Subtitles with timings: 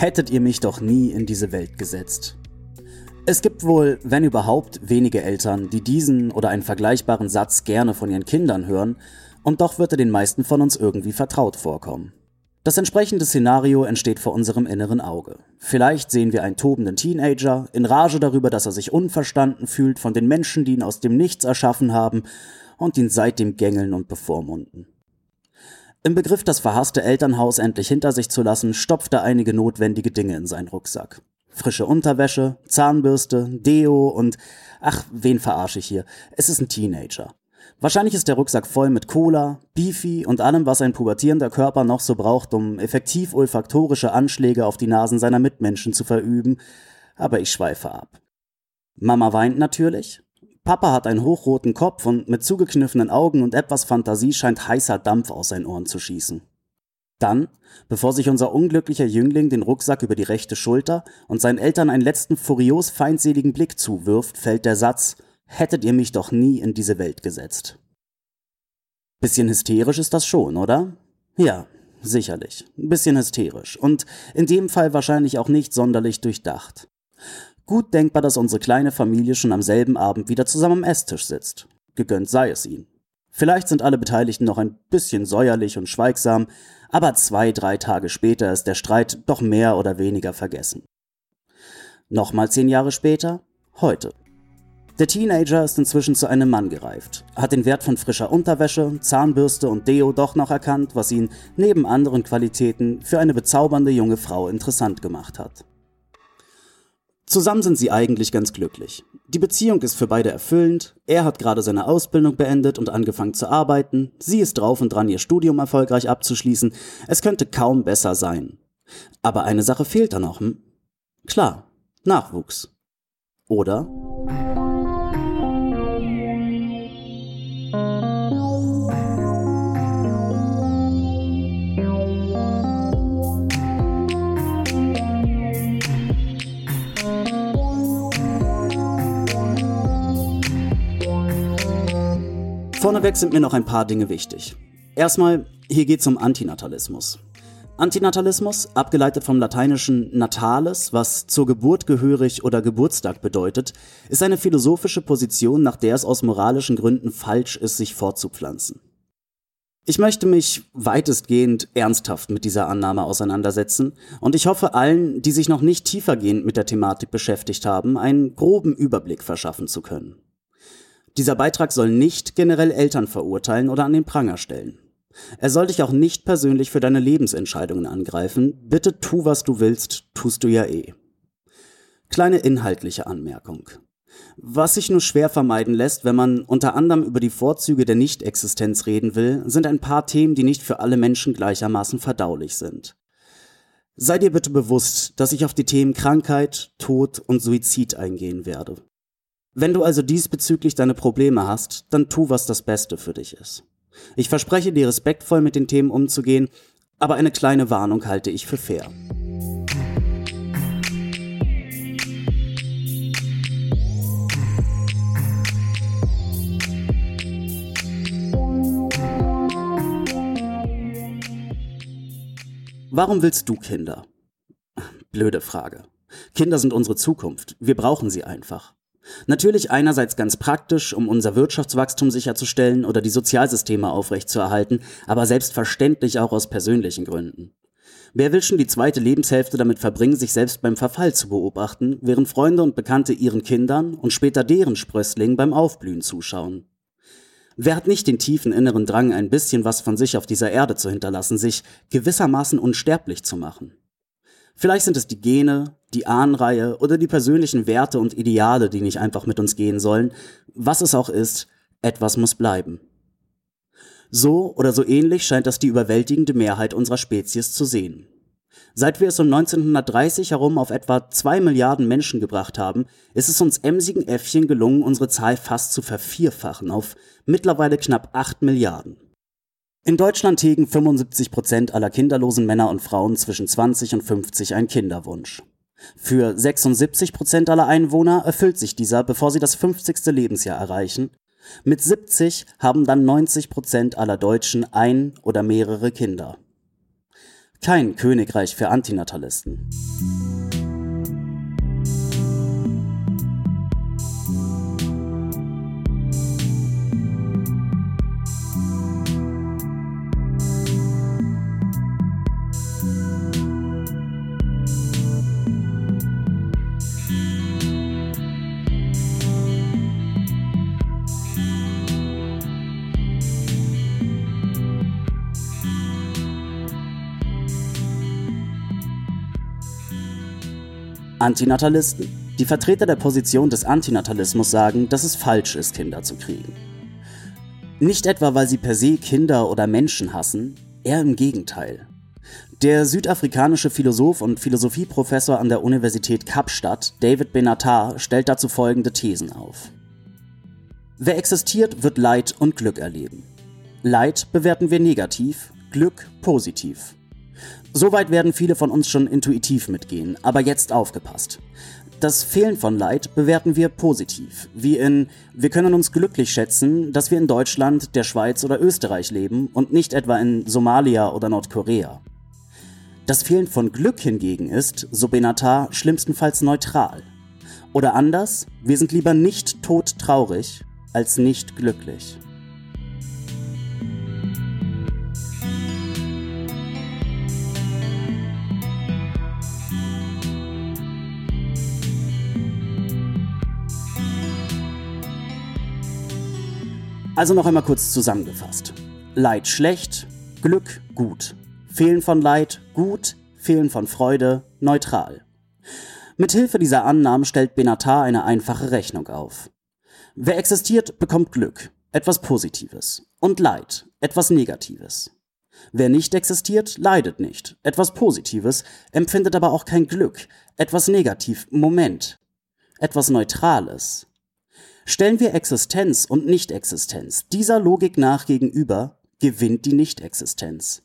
[0.00, 2.36] Hättet ihr mich doch nie in diese Welt gesetzt.
[3.26, 8.08] Es gibt wohl, wenn überhaupt, wenige Eltern, die diesen oder einen vergleichbaren Satz gerne von
[8.08, 8.94] ihren Kindern hören,
[9.42, 12.12] und doch wird er den meisten von uns irgendwie vertraut vorkommen.
[12.62, 15.40] Das entsprechende Szenario entsteht vor unserem inneren Auge.
[15.58, 20.14] Vielleicht sehen wir einen tobenden Teenager, in Rage darüber, dass er sich unverstanden fühlt von
[20.14, 22.22] den Menschen, die ihn aus dem Nichts erschaffen haben
[22.76, 24.86] und ihn seitdem gängeln und bevormunden.
[26.08, 30.38] Im Begriff, das verhasste Elternhaus endlich hinter sich zu lassen, stopft er einige notwendige Dinge
[30.38, 31.20] in seinen Rucksack.
[31.50, 34.38] Frische Unterwäsche, Zahnbürste, Deo und
[34.80, 36.06] ach, wen verarsche ich hier?
[36.30, 37.34] Es ist ein Teenager.
[37.78, 42.00] Wahrscheinlich ist der Rucksack voll mit Cola, Beefy und allem, was ein pubertierender Körper noch
[42.00, 46.56] so braucht, um effektiv olfaktorische Anschläge auf die Nasen seiner Mitmenschen zu verüben,
[47.16, 48.18] aber ich schweife ab.
[48.96, 50.22] Mama weint natürlich,
[50.68, 55.30] Papa hat einen hochroten Kopf und mit zugekniffenen Augen und etwas Fantasie scheint heißer Dampf
[55.30, 56.42] aus seinen Ohren zu schießen.
[57.18, 57.48] Dann,
[57.88, 62.02] bevor sich unser unglücklicher Jüngling den Rucksack über die rechte Schulter und seinen Eltern einen
[62.02, 66.98] letzten furios feindseligen Blick zuwirft, fällt der Satz, hättet ihr mich doch nie in diese
[66.98, 67.78] Welt gesetzt.
[69.22, 70.92] Bisschen hysterisch ist das schon, oder?
[71.38, 71.66] Ja,
[72.02, 72.66] sicherlich.
[72.76, 73.78] Bisschen hysterisch.
[73.78, 76.88] Und in dem Fall wahrscheinlich auch nicht sonderlich durchdacht.
[77.68, 81.68] Gut denkbar, dass unsere kleine Familie schon am selben Abend wieder zusammen am Esstisch sitzt.
[81.96, 82.86] Gegönnt sei es ihnen.
[83.30, 86.46] Vielleicht sind alle Beteiligten noch ein bisschen säuerlich und schweigsam,
[86.88, 90.82] aber zwei, drei Tage später ist der Streit doch mehr oder weniger vergessen.
[92.08, 93.42] Nochmal zehn Jahre später,
[93.82, 94.14] heute.
[94.98, 99.68] Der Teenager ist inzwischen zu einem Mann gereift, hat den Wert von frischer Unterwäsche, Zahnbürste
[99.68, 104.48] und Deo doch noch erkannt, was ihn neben anderen Qualitäten für eine bezaubernde junge Frau
[104.48, 105.66] interessant gemacht hat.
[107.28, 109.04] Zusammen sind sie eigentlich ganz glücklich.
[109.28, 113.50] Die Beziehung ist für beide erfüllend, er hat gerade seine Ausbildung beendet und angefangen zu
[113.50, 116.72] arbeiten, sie ist drauf und dran, ihr Studium erfolgreich abzuschließen,
[117.06, 118.56] es könnte kaum besser sein.
[119.20, 120.62] Aber eine Sache fehlt da noch, hm?
[121.26, 121.70] Klar,
[122.04, 122.70] Nachwuchs.
[123.46, 123.86] Oder?
[142.88, 144.56] Vorneweg sind mir noch ein paar Dinge wichtig.
[144.94, 147.18] Erstmal, hier geht es um Antinatalismus.
[147.76, 153.74] Antinatalismus, abgeleitet vom lateinischen natales, was zur Geburt gehörig oder Geburtstag bedeutet,
[154.08, 158.80] ist eine philosophische Position, nach der es aus moralischen Gründen falsch ist, sich fortzupflanzen.
[159.84, 165.50] Ich möchte mich weitestgehend ernsthaft mit dieser Annahme auseinandersetzen und ich hoffe allen, die sich
[165.50, 170.22] noch nicht tiefergehend mit der Thematik beschäftigt haben, einen groben Überblick verschaffen zu können.
[171.16, 174.78] Dieser Beitrag soll nicht generell Eltern verurteilen oder an den Pranger stellen.
[175.38, 178.54] Er soll dich auch nicht persönlich für deine Lebensentscheidungen angreifen.
[178.62, 180.94] Bitte tu, was du willst, tust du ja eh.
[182.08, 183.68] Kleine inhaltliche Anmerkung.
[184.36, 188.86] Was sich nur schwer vermeiden lässt, wenn man unter anderem über die Vorzüge der Nichtexistenz
[188.86, 192.96] reden will, sind ein paar Themen, die nicht für alle Menschen gleichermaßen verdaulich sind.
[193.96, 198.76] Sei dir bitte bewusst, dass ich auf die Themen Krankheit, Tod und Suizid eingehen werde.
[199.60, 203.64] Wenn du also diesbezüglich deine Probleme hast, dann tu, was das Beste für dich ist.
[204.14, 206.48] Ich verspreche dir respektvoll mit den Themen umzugehen,
[207.00, 208.88] aber eine kleine Warnung halte ich für fair.
[222.92, 224.06] Warum willst du Kinder?
[225.10, 225.82] Blöde Frage.
[226.36, 227.56] Kinder sind unsere Zukunft.
[227.58, 228.77] Wir brauchen sie einfach.
[229.26, 236.32] Natürlich einerseits ganz praktisch, um unser Wirtschaftswachstum sicherzustellen oder die Sozialsysteme aufrechtzuerhalten, aber selbstverständlich auch
[236.32, 237.52] aus persönlichen Gründen.
[238.14, 242.28] Wer will schon die zweite Lebenshälfte damit verbringen, sich selbst beim Verfall zu beobachten, während
[242.28, 246.66] Freunde und Bekannte ihren Kindern und später deren Sprösslingen beim Aufblühen zuschauen?
[247.56, 250.76] Wer hat nicht den tiefen inneren Drang, ein bisschen was von sich auf dieser Erde
[250.76, 253.72] zu hinterlassen, sich gewissermaßen unsterblich zu machen?
[254.60, 258.98] Vielleicht sind es die Gene, die Ahnenreihe oder die persönlichen Werte und Ideale, die nicht
[258.98, 260.12] einfach mit uns gehen sollen.
[260.52, 261.46] Was es auch ist,
[261.80, 262.80] etwas muss bleiben.
[264.10, 268.08] So oder so ähnlich scheint das die überwältigende Mehrheit unserer Spezies zu sehen.
[268.74, 273.40] Seit wir es um 1930 herum auf etwa zwei Milliarden Menschen gebracht haben, ist es
[273.40, 276.96] uns emsigen Äffchen gelungen, unsere Zahl fast zu vervierfachen auf
[277.26, 278.96] mittlerweile knapp acht Milliarden.
[279.84, 284.68] In Deutschland hegen 75 Prozent aller kinderlosen Männer und Frauen zwischen 20 und 50 einen
[284.68, 285.42] Kinderwunsch.
[285.96, 290.06] Für 76 Prozent aller Einwohner erfüllt sich dieser, bevor sie das 50.
[290.06, 291.10] Lebensjahr erreichen.
[291.64, 296.36] Mit 70 haben dann 90 Prozent aller Deutschen ein oder mehrere Kinder.
[297.62, 299.68] Kein Königreich für Antinatalisten.
[331.28, 332.08] Antinatalisten.
[332.38, 336.54] Die Vertreter der Position des Antinatalismus sagen, dass es falsch ist, Kinder zu kriegen.
[337.80, 340.54] Nicht etwa, weil sie per se Kinder oder Menschen hassen,
[340.84, 341.86] eher im Gegenteil.
[342.62, 349.30] Der südafrikanische Philosoph und Philosophieprofessor an der Universität Kapstadt, David Benatar, stellt dazu folgende Thesen
[349.30, 349.70] auf.
[350.96, 353.22] Wer existiert, wird Leid und Glück erleben.
[353.82, 356.94] Leid bewerten wir negativ, Glück positiv.
[357.72, 361.38] Soweit werden viele von uns schon intuitiv mitgehen, aber jetzt aufgepasst.
[362.00, 367.10] Das Fehlen von Leid bewerten wir positiv, wie in wir können uns glücklich schätzen, dass
[367.10, 372.00] wir in Deutschland, der Schweiz oder Österreich leben und nicht etwa in Somalia oder Nordkorea.
[373.06, 377.02] Das Fehlen von Glück hingegen ist, so Benatar, schlimmstenfalls neutral.
[377.72, 382.18] Oder anders, wir sind lieber nicht todtraurig als nicht glücklich.
[397.18, 398.72] Also noch einmal kurz zusammengefasst.
[399.16, 400.06] Leid schlecht,
[400.40, 401.34] Glück gut.
[401.66, 405.24] Fehlen von Leid gut, Fehlen von Freude neutral.
[406.16, 409.50] Mithilfe dieser Annahmen stellt Benatar eine einfache Rechnung auf.
[410.14, 415.10] Wer existiert, bekommt Glück, etwas Positives, und Leid, etwas Negatives.
[415.72, 418.62] Wer nicht existiert, leidet nicht, etwas Positives,
[418.92, 422.20] empfindet aber auch kein Glück, etwas Negativ, Moment,
[422.78, 424.07] etwas Neutrales,
[424.90, 430.82] Stellen wir Existenz und Nichtexistenz dieser Logik nach gegenüber, gewinnt die Nichtexistenz.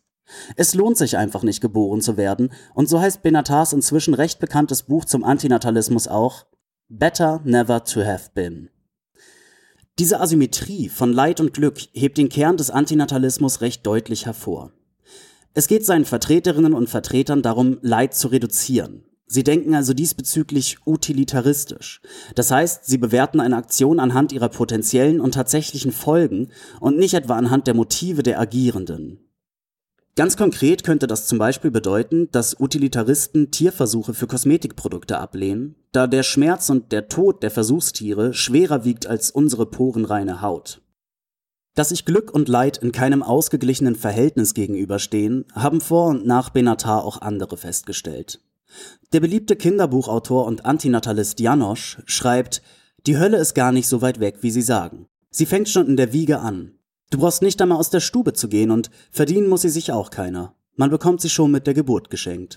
[0.58, 4.84] Es lohnt sich einfach nicht geboren zu werden, und so heißt Benatars inzwischen recht bekanntes
[4.84, 6.46] Buch zum Antinatalismus auch
[6.90, 8.70] Better Never to Have Been.
[10.00, 14.74] Diese Asymmetrie von Leid und Glück hebt den Kern des Antinatalismus recht deutlich hervor.
[15.54, 22.02] Es geht seinen Vertreterinnen und Vertretern darum, Leid zu reduzieren, Sie denken also diesbezüglich utilitaristisch.
[22.36, 26.50] Das heißt, sie bewerten eine Aktion anhand ihrer potenziellen und tatsächlichen Folgen
[26.80, 29.18] und nicht etwa anhand der Motive der Agierenden.
[30.16, 36.22] Ganz konkret könnte das zum Beispiel bedeuten, dass Utilitaristen Tierversuche für Kosmetikprodukte ablehnen, da der
[36.22, 40.84] Schmerz und der Tod der Versuchstiere schwerer wiegt als unsere porenreine Haut.
[41.74, 47.04] Dass sich Glück und Leid in keinem ausgeglichenen Verhältnis gegenüberstehen, haben vor und nach Benatar
[47.04, 48.40] auch andere festgestellt.
[49.12, 52.62] Der beliebte Kinderbuchautor und Antinatalist Janosch schreibt,
[53.06, 55.08] die Hölle ist gar nicht so weit weg, wie sie sagen.
[55.30, 56.80] Sie fängt schon in der Wiege an.
[57.10, 60.10] Du brauchst nicht einmal aus der Stube zu gehen und verdienen muss sie sich auch
[60.10, 60.56] keiner.
[60.76, 62.56] Man bekommt sie schon mit der Geburt geschenkt.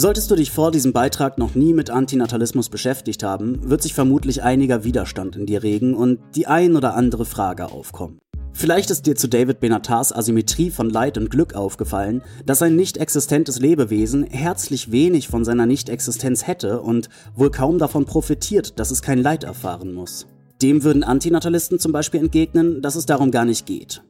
[0.00, 4.42] Solltest du dich vor diesem Beitrag noch nie mit Antinatalismus beschäftigt haben, wird sich vermutlich
[4.42, 8.18] einiger Widerstand in dir regen und die ein oder andere Frage aufkommen.
[8.54, 12.96] Vielleicht ist dir zu David Benatars Asymmetrie von Leid und Glück aufgefallen, dass ein nicht
[12.96, 19.02] existentes Lebewesen herzlich wenig von seiner Nicht-Existenz hätte und wohl kaum davon profitiert, dass es
[19.02, 20.26] kein Leid erfahren muss.
[20.62, 24.02] Dem würden Antinatalisten zum Beispiel entgegnen, dass es darum gar nicht geht.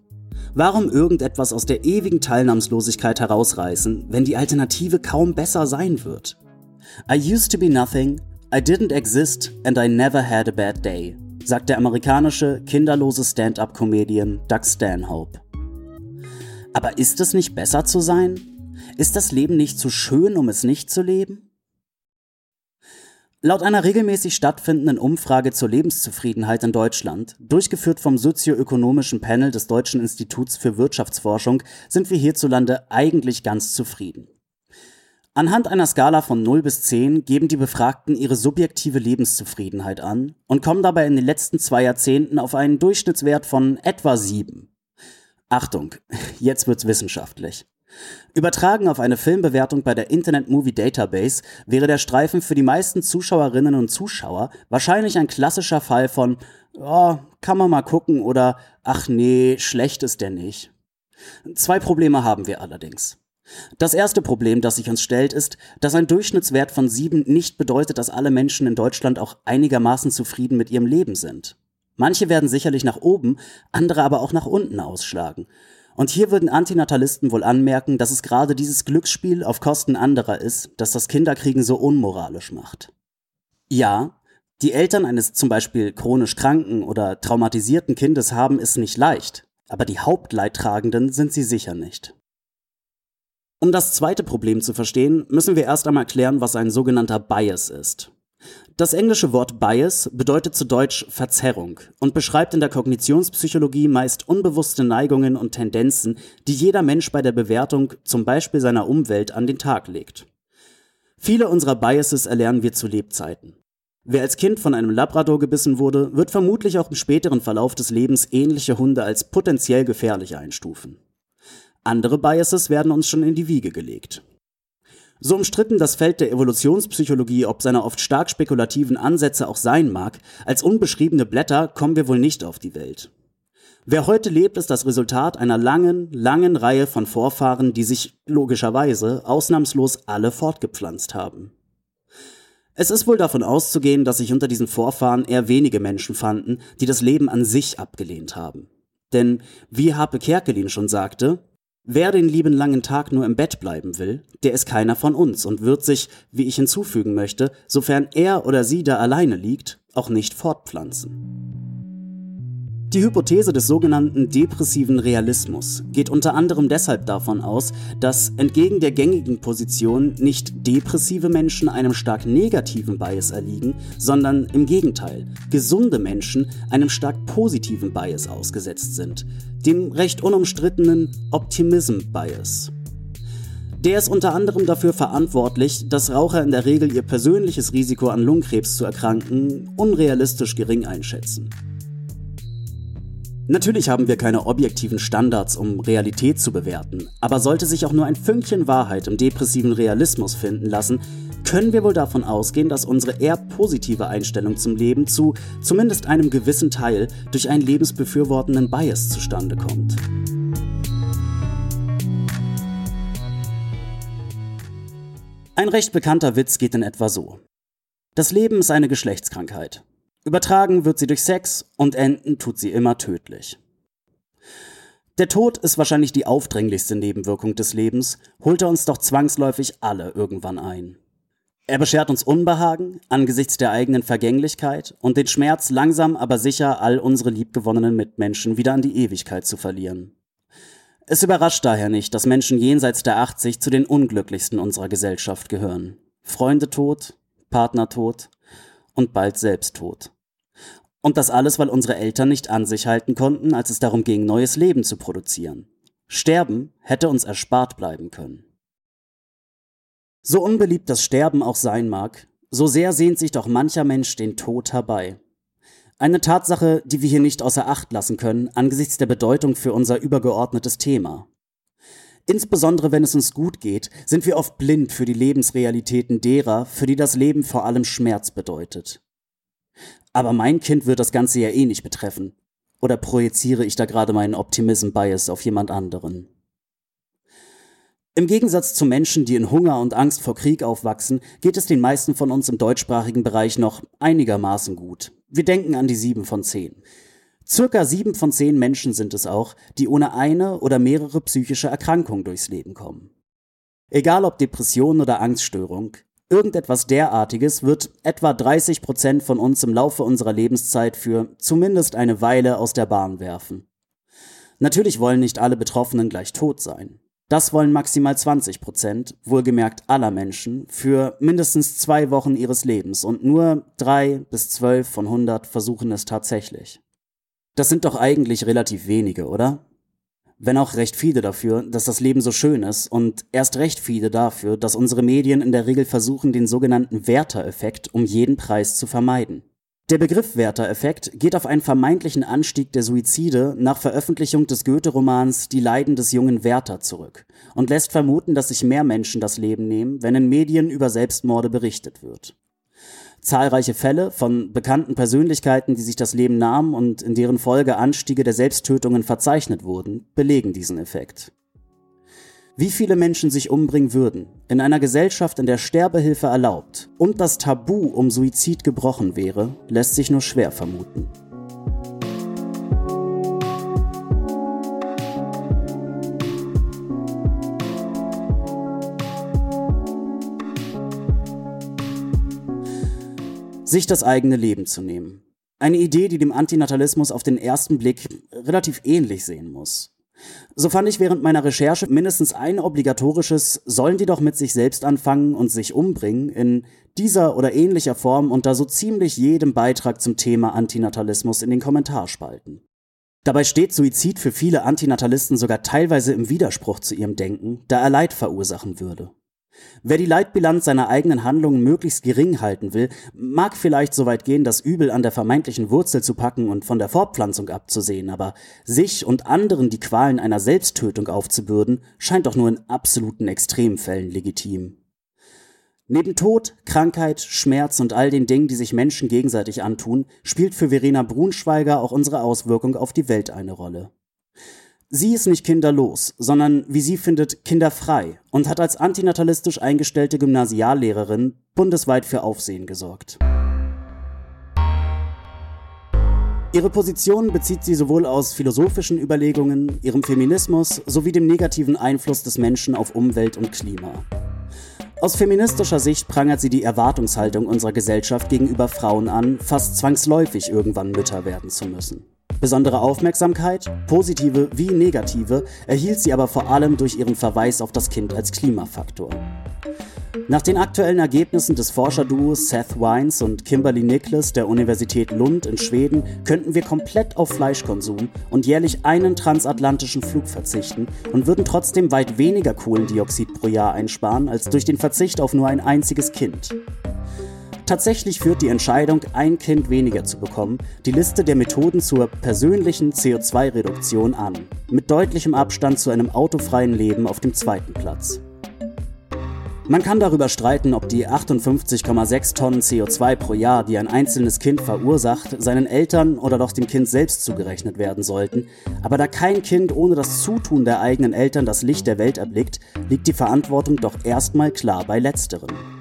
[0.55, 6.37] Warum irgendetwas aus der ewigen Teilnahmslosigkeit herausreißen, wenn die Alternative kaum besser sein wird?
[7.11, 8.21] I used to be nothing,
[8.53, 14.41] I didn't exist and I never had a bad day, sagt der amerikanische, kinderlose Stand-up-Comedian
[14.49, 15.41] Doug Stanhope.
[16.73, 18.41] Aber ist es nicht besser zu sein?
[18.97, 21.50] Ist das Leben nicht zu schön, um es nicht zu leben?
[23.43, 30.03] Laut einer regelmäßig stattfindenden Umfrage zur Lebenszufriedenheit in Deutschland, durchgeführt vom sozioökonomischen Panel des Deutschen
[30.03, 34.29] Instituts für Wirtschaftsforschung, sind wir hierzulande eigentlich ganz zufrieden.
[35.33, 40.63] Anhand einer Skala von 0 bis 10 geben die Befragten ihre subjektive Lebenszufriedenheit an und
[40.63, 44.69] kommen dabei in den letzten zwei Jahrzehnten auf einen Durchschnittswert von etwa 7.
[45.49, 45.95] Achtung,
[46.41, 47.65] jetzt wird's wissenschaftlich.
[48.35, 53.03] Übertragen auf eine Filmbewertung bei der Internet Movie Database wäre der Streifen für die meisten
[53.03, 56.39] Zuschauerinnen und Zuschauer wahrscheinlich ein klassischer Fall von
[56.75, 60.73] oh, kann man mal gucken oder ach nee, schlecht ist der nicht.
[61.55, 63.19] Zwei Probleme haben wir allerdings.
[63.79, 67.99] Das erste Problem, das sich uns stellt, ist, dass ein Durchschnittswert von sieben nicht bedeutet,
[67.99, 71.57] dass alle Menschen in Deutschland auch einigermaßen zufrieden mit ihrem Leben sind.
[71.97, 73.39] Manche werden sicherlich nach oben,
[73.73, 75.47] andere aber auch nach unten ausschlagen.
[76.01, 80.71] Und hier würden Antinatalisten wohl anmerken, dass es gerade dieses Glücksspiel auf Kosten anderer ist,
[80.79, 82.91] das das Kinderkriegen so unmoralisch macht.
[83.69, 84.19] Ja,
[84.63, 89.85] die Eltern eines zum Beispiel chronisch kranken oder traumatisierten Kindes haben es nicht leicht, aber
[89.85, 92.15] die Hauptleidtragenden sind sie sicher nicht.
[93.61, 97.69] Um das zweite Problem zu verstehen, müssen wir erst einmal klären, was ein sogenannter Bias
[97.69, 98.11] ist.
[98.81, 104.85] Das englische Wort Bias bedeutet zu Deutsch Verzerrung und beschreibt in der Kognitionspsychologie meist unbewusste
[104.85, 106.17] Neigungen und Tendenzen,
[106.49, 110.27] die jeder Mensch bei der Bewertung zum Beispiel seiner Umwelt an den Tag legt.
[111.19, 113.55] Viele unserer Biases erlernen wir zu Lebzeiten.
[114.05, 117.91] Wer als Kind von einem Labrador gebissen wurde, wird vermutlich auch im späteren Verlauf des
[117.91, 120.97] Lebens ähnliche Hunde als potenziell gefährlich einstufen.
[121.85, 124.23] Andere Biases werden uns schon in die Wiege gelegt.
[125.21, 130.19] So umstritten das Feld der Evolutionspsychologie ob seiner oft stark spekulativen Ansätze auch sein mag,
[130.47, 133.11] als unbeschriebene Blätter kommen wir wohl nicht auf die Welt.
[133.85, 139.23] Wer heute lebt, ist das Resultat einer langen, langen Reihe von Vorfahren, die sich logischerweise
[139.27, 141.53] ausnahmslos alle fortgepflanzt haben.
[142.75, 146.87] Es ist wohl davon auszugehen, dass sich unter diesen Vorfahren eher wenige Menschen fanden, die
[146.87, 148.69] das Leben an sich abgelehnt haben.
[149.13, 151.41] Denn, wie Harpe Kerkelin schon sagte,
[151.85, 155.47] Wer den lieben langen Tag nur im Bett bleiben will, der ist keiner von uns
[155.47, 160.11] und wird sich, wie ich hinzufügen möchte, sofern er oder sie da alleine liegt, auch
[160.11, 161.51] nicht fortpflanzen.
[162.93, 168.91] Die Hypothese des sogenannten depressiven Realismus geht unter anderem deshalb davon aus, dass entgegen der
[168.91, 176.51] gängigen Position nicht depressive Menschen einem stark negativen Bias erliegen, sondern im Gegenteil, gesunde Menschen
[176.71, 179.25] einem stark positiven Bias ausgesetzt sind,
[179.67, 182.73] dem recht unumstrittenen Optimism Bias.
[183.79, 188.23] Der ist unter anderem dafür verantwortlich, dass Raucher in der Regel ihr persönliches Risiko an
[188.23, 191.49] Lungenkrebs zu erkranken unrealistisch gering einschätzen.
[193.49, 198.07] Natürlich haben wir keine objektiven Standards, um Realität zu bewerten, aber sollte sich auch nur
[198.07, 201.01] ein Fünkchen Wahrheit im depressiven Realismus finden lassen,
[201.45, 206.31] können wir wohl davon ausgehen, dass unsere eher positive Einstellung zum Leben zu zumindest einem
[206.31, 209.97] gewissen Teil durch einen lebensbefürwortenden Bias zustande kommt.
[215.55, 217.41] Ein recht bekannter Witz geht in etwa so.
[218.15, 219.85] Das Leben ist eine Geschlechtskrankheit.
[220.25, 223.59] Übertragen wird sie durch Sex und enden tut sie immer tödlich.
[225.19, 230.13] Der Tod ist wahrscheinlich die aufdringlichste Nebenwirkung des Lebens, holt er uns doch zwangsläufig alle
[230.13, 230.97] irgendwann ein.
[231.71, 236.99] Er beschert uns Unbehagen angesichts der eigenen Vergänglichkeit und den Schmerz, langsam aber sicher all
[236.99, 240.17] unsere liebgewonnenen Mitmenschen wieder an die Ewigkeit zu verlieren.
[241.07, 245.97] Es überrascht daher nicht, dass Menschen jenseits der 80 zu den unglücklichsten unserer Gesellschaft gehören.
[246.25, 247.15] Freunde tot,
[247.51, 248.31] Partner tot,
[248.95, 250.11] und bald selbst tot.
[251.03, 254.25] Und das alles, weil unsere Eltern nicht an sich halten konnten, als es darum ging,
[254.25, 255.69] neues Leben zu produzieren.
[256.09, 258.50] Sterben hätte uns erspart bleiben können.
[260.23, 264.37] So unbeliebt das Sterben auch sein mag, so sehr sehnt sich doch mancher Mensch den
[264.37, 265.19] Tod herbei.
[265.99, 270.01] Eine Tatsache, die wir hier nicht außer Acht lassen können, angesichts der Bedeutung für unser
[270.01, 271.29] übergeordnetes Thema.
[272.27, 276.87] Insbesondere wenn es uns gut geht, sind wir oft blind für die Lebensrealitäten derer, für
[276.87, 279.03] die das Leben vor allem Schmerz bedeutet.
[280.13, 282.35] Aber mein Kind wird das Ganze ja eh nicht betreffen.
[282.81, 286.29] Oder projiziere ich da gerade meinen Optimism-Bias auf jemand anderen?
[288.21, 291.81] Im Gegensatz zu Menschen, die in Hunger und Angst vor Krieg aufwachsen, geht es den
[291.81, 295.13] meisten von uns im deutschsprachigen Bereich noch einigermaßen gut.
[295.31, 296.83] Wir denken an die sieben von zehn.
[297.47, 302.23] Circa sieben von zehn Menschen sind es auch, die ohne eine oder mehrere psychische Erkrankungen
[302.23, 303.09] durchs Leben kommen.
[303.89, 305.97] Egal ob Depression oder Angststörung,
[306.29, 312.21] irgendetwas derartiges wird etwa 30 Prozent von uns im Laufe unserer Lebenszeit für zumindest eine
[312.21, 313.67] Weile aus der Bahn werfen.
[314.59, 317.00] Natürlich wollen nicht alle Betroffenen gleich tot sein.
[317.31, 323.23] Das wollen maximal 20 Prozent, wohlgemerkt aller Menschen, für mindestens zwei Wochen ihres Lebens und
[323.23, 326.81] nur drei bis zwölf von 100 versuchen es tatsächlich.
[327.55, 329.65] Das sind doch eigentlich relativ wenige, oder?
[330.39, 334.11] Wenn auch recht viele dafür, dass das Leben so schön ist und erst recht viele
[334.11, 338.89] dafür, dass unsere Medien in der Regel versuchen, den sogenannten Werter-Effekt um jeden Preis zu
[338.89, 339.45] vermeiden.
[339.91, 345.59] Der Begriff Werther-Effekt geht auf einen vermeintlichen Anstieg der Suizide nach Veröffentlichung des Goethe-Romans Die
[345.59, 350.01] Leiden des jungen Werther zurück und lässt vermuten, dass sich mehr Menschen das Leben nehmen,
[350.01, 352.37] wenn in Medien über Selbstmorde berichtet wird.
[353.21, 358.23] Zahlreiche Fälle von bekannten Persönlichkeiten, die sich das Leben nahmen und in deren Folge Anstiege
[358.23, 361.33] der Selbsttötungen verzeichnet wurden, belegen diesen Effekt.
[362.61, 367.39] Wie viele Menschen sich umbringen würden, in einer Gesellschaft, in der Sterbehilfe erlaubt und das
[367.39, 371.09] Tabu um Suizid gebrochen wäre, lässt sich nur schwer vermuten.
[383.65, 385.23] Sich das eigene Leben zu nehmen.
[385.59, 389.97] Eine Idee, die dem Antinatalismus auf den ersten Blick relativ ähnlich sehen muss.
[390.57, 394.85] So fand ich während meiner Recherche mindestens ein obligatorisches Sollen die doch mit sich selbst
[394.85, 396.65] anfangen und sich umbringen in
[396.99, 402.63] dieser oder ähnlicher Form unter so ziemlich jedem Beitrag zum Thema Antinatalismus in den Kommentarspalten.
[403.25, 407.91] Dabei steht Suizid für viele Antinatalisten sogar teilweise im Widerspruch zu ihrem Denken, da er
[407.91, 409.11] Leid verursachen würde.
[409.83, 414.45] Wer die Leitbilanz seiner eigenen Handlungen möglichst gering halten will, mag vielleicht so weit gehen,
[414.45, 419.07] das Übel an der vermeintlichen Wurzel zu packen und von der Fortpflanzung abzusehen, aber sich
[419.07, 424.77] und anderen die Qualen einer Selbsttötung aufzubürden, scheint doch nur in absoluten Extremfällen legitim.
[425.93, 430.69] Neben Tod, Krankheit, Schmerz und all den Dingen, die sich Menschen gegenseitig antun, spielt für
[430.69, 433.91] Verena Brunschweiger auch unsere Auswirkung auf die Welt eine Rolle.
[434.93, 441.37] Sie ist nicht kinderlos, sondern, wie sie findet, kinderfrei und hat als antinatalistisch eingestellte Gymnasiallehrerin
[441.55, 443.17] bundesweit für Aufsehen gesorgt.
[446.53, 452.37] Ihre Position bezieht sie sowohl aus philosophischen Überlegungen, ihrem Feminismus sowie dem negativen Einfluss des
[452.37, 453.93] Menschen auf Umwelt und Klima.
[455.01, 460.91] Aus feministischer Sicht prangert sie die Erwartungshaltung unserer Gesellschaft gegenüber Frauen an, fast zwangsläufig irgendwann
[460.91, 462.07] Mütter werden zu müssen.
[462.41, 467.91] Besondere Aufmerksamkeit, positive wie negative, erhielt sie aber vor allem durch ihren Verweis auf das
[467.91, 469.11] Kind als Klimafaktor.
[470.27, 475.59] Nach den aktuellen Ergebnissen des Forscherduos Seth Wines und Kimberly Nicholas der Universität Lund in
[475.59, 481.93] Schweden könnten wir komplett auf Fleischkonsum und jährlich einen transatlantischen Flug verzichten und würden trotzdem
[481.93, 486.55] weit weniger Kohlendioxid pro Jahr einsparen als durch den Verzicht auf nur ein einziges Kind.
[487.71, 492.93] Tatsächlich führt die Entscheidung, ein Kind weniger zu bekommen, die Liste der Methoden zur persönlichen
[492.93, 494.33] CO2-Reduktion an,
[494.73, 498.19] mit deutlichem Abstand zu einem autofreien Leben auf dem zweiten Platz.
[499.69, 504.61] Man kann darüber streiten, ob die 58,6 Tonnen CO2 pro Jahr, die ein einzelnes Kind
[504.61, 508.49] verursacht, seinen Eltern oder doch dem Kind selbst zugerechnet werden sollten,
[508.83, 512.59] aber da kein Kind ohne das Zutun der eigenen Eltern das Licht der Welt erblickt,
[512.89, 515.80] liegt die Verantwortung doch erstmal klar bei letzteren.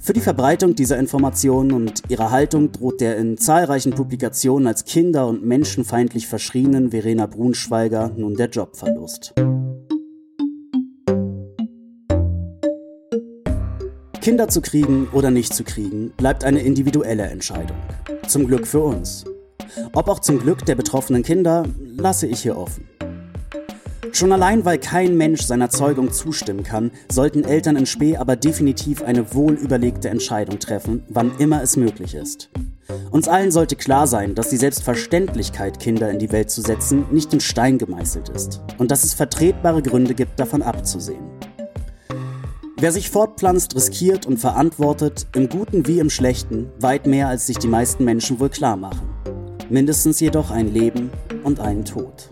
[0.00, 5.26] Für die Verbreitung dieser Informationen und ihrer Haltung droht der in zahlreichen Publikationen als kinder-
[5.26, 9.34] und menschenfeindlich verschrienen Verena Brunschweiger nun der Jobverlust.
[14.20, 17.76] Kinder zu kriegen oder nicht zu kriegen, bleibt eine individuelle Entscheidung.
[18.26, 19.24] Zum Glück für uns.
[19.92, 22.88] Ob auch zum Glück der betroffenen Kinder, lasse ich hier offen.
[24.12, 29.02] Schon allein, weil kein Mensch seiner Zeugung zustimmen kann, sollten Eltern in Spee aber definitiv
[29.02, 32.50] eine wohlüberlegte Entscheidung treffen, wann immer es möglich ist.
[33.10, 37.32] Uns allen sollte klar sein, dass die Selbstverständlichkeit, Kinder in die Welt zu setzen, nicht
[37.32, 41.24] in Stein gemeißelt ist und dass es vertretbare Gründe gibt, davon abzusehen.
[42.80, 47.58] Wer sich fortpflanzt, riskiert und verantwortet, im Guten wie im Schlechten, weit mehr als sich
[47.58, 49.08] die meisten Menschen wohl klar machen.
[49.68, 51.10] Mindestens jedoch ein Leben
[51.42, 52.30] und einen Tod.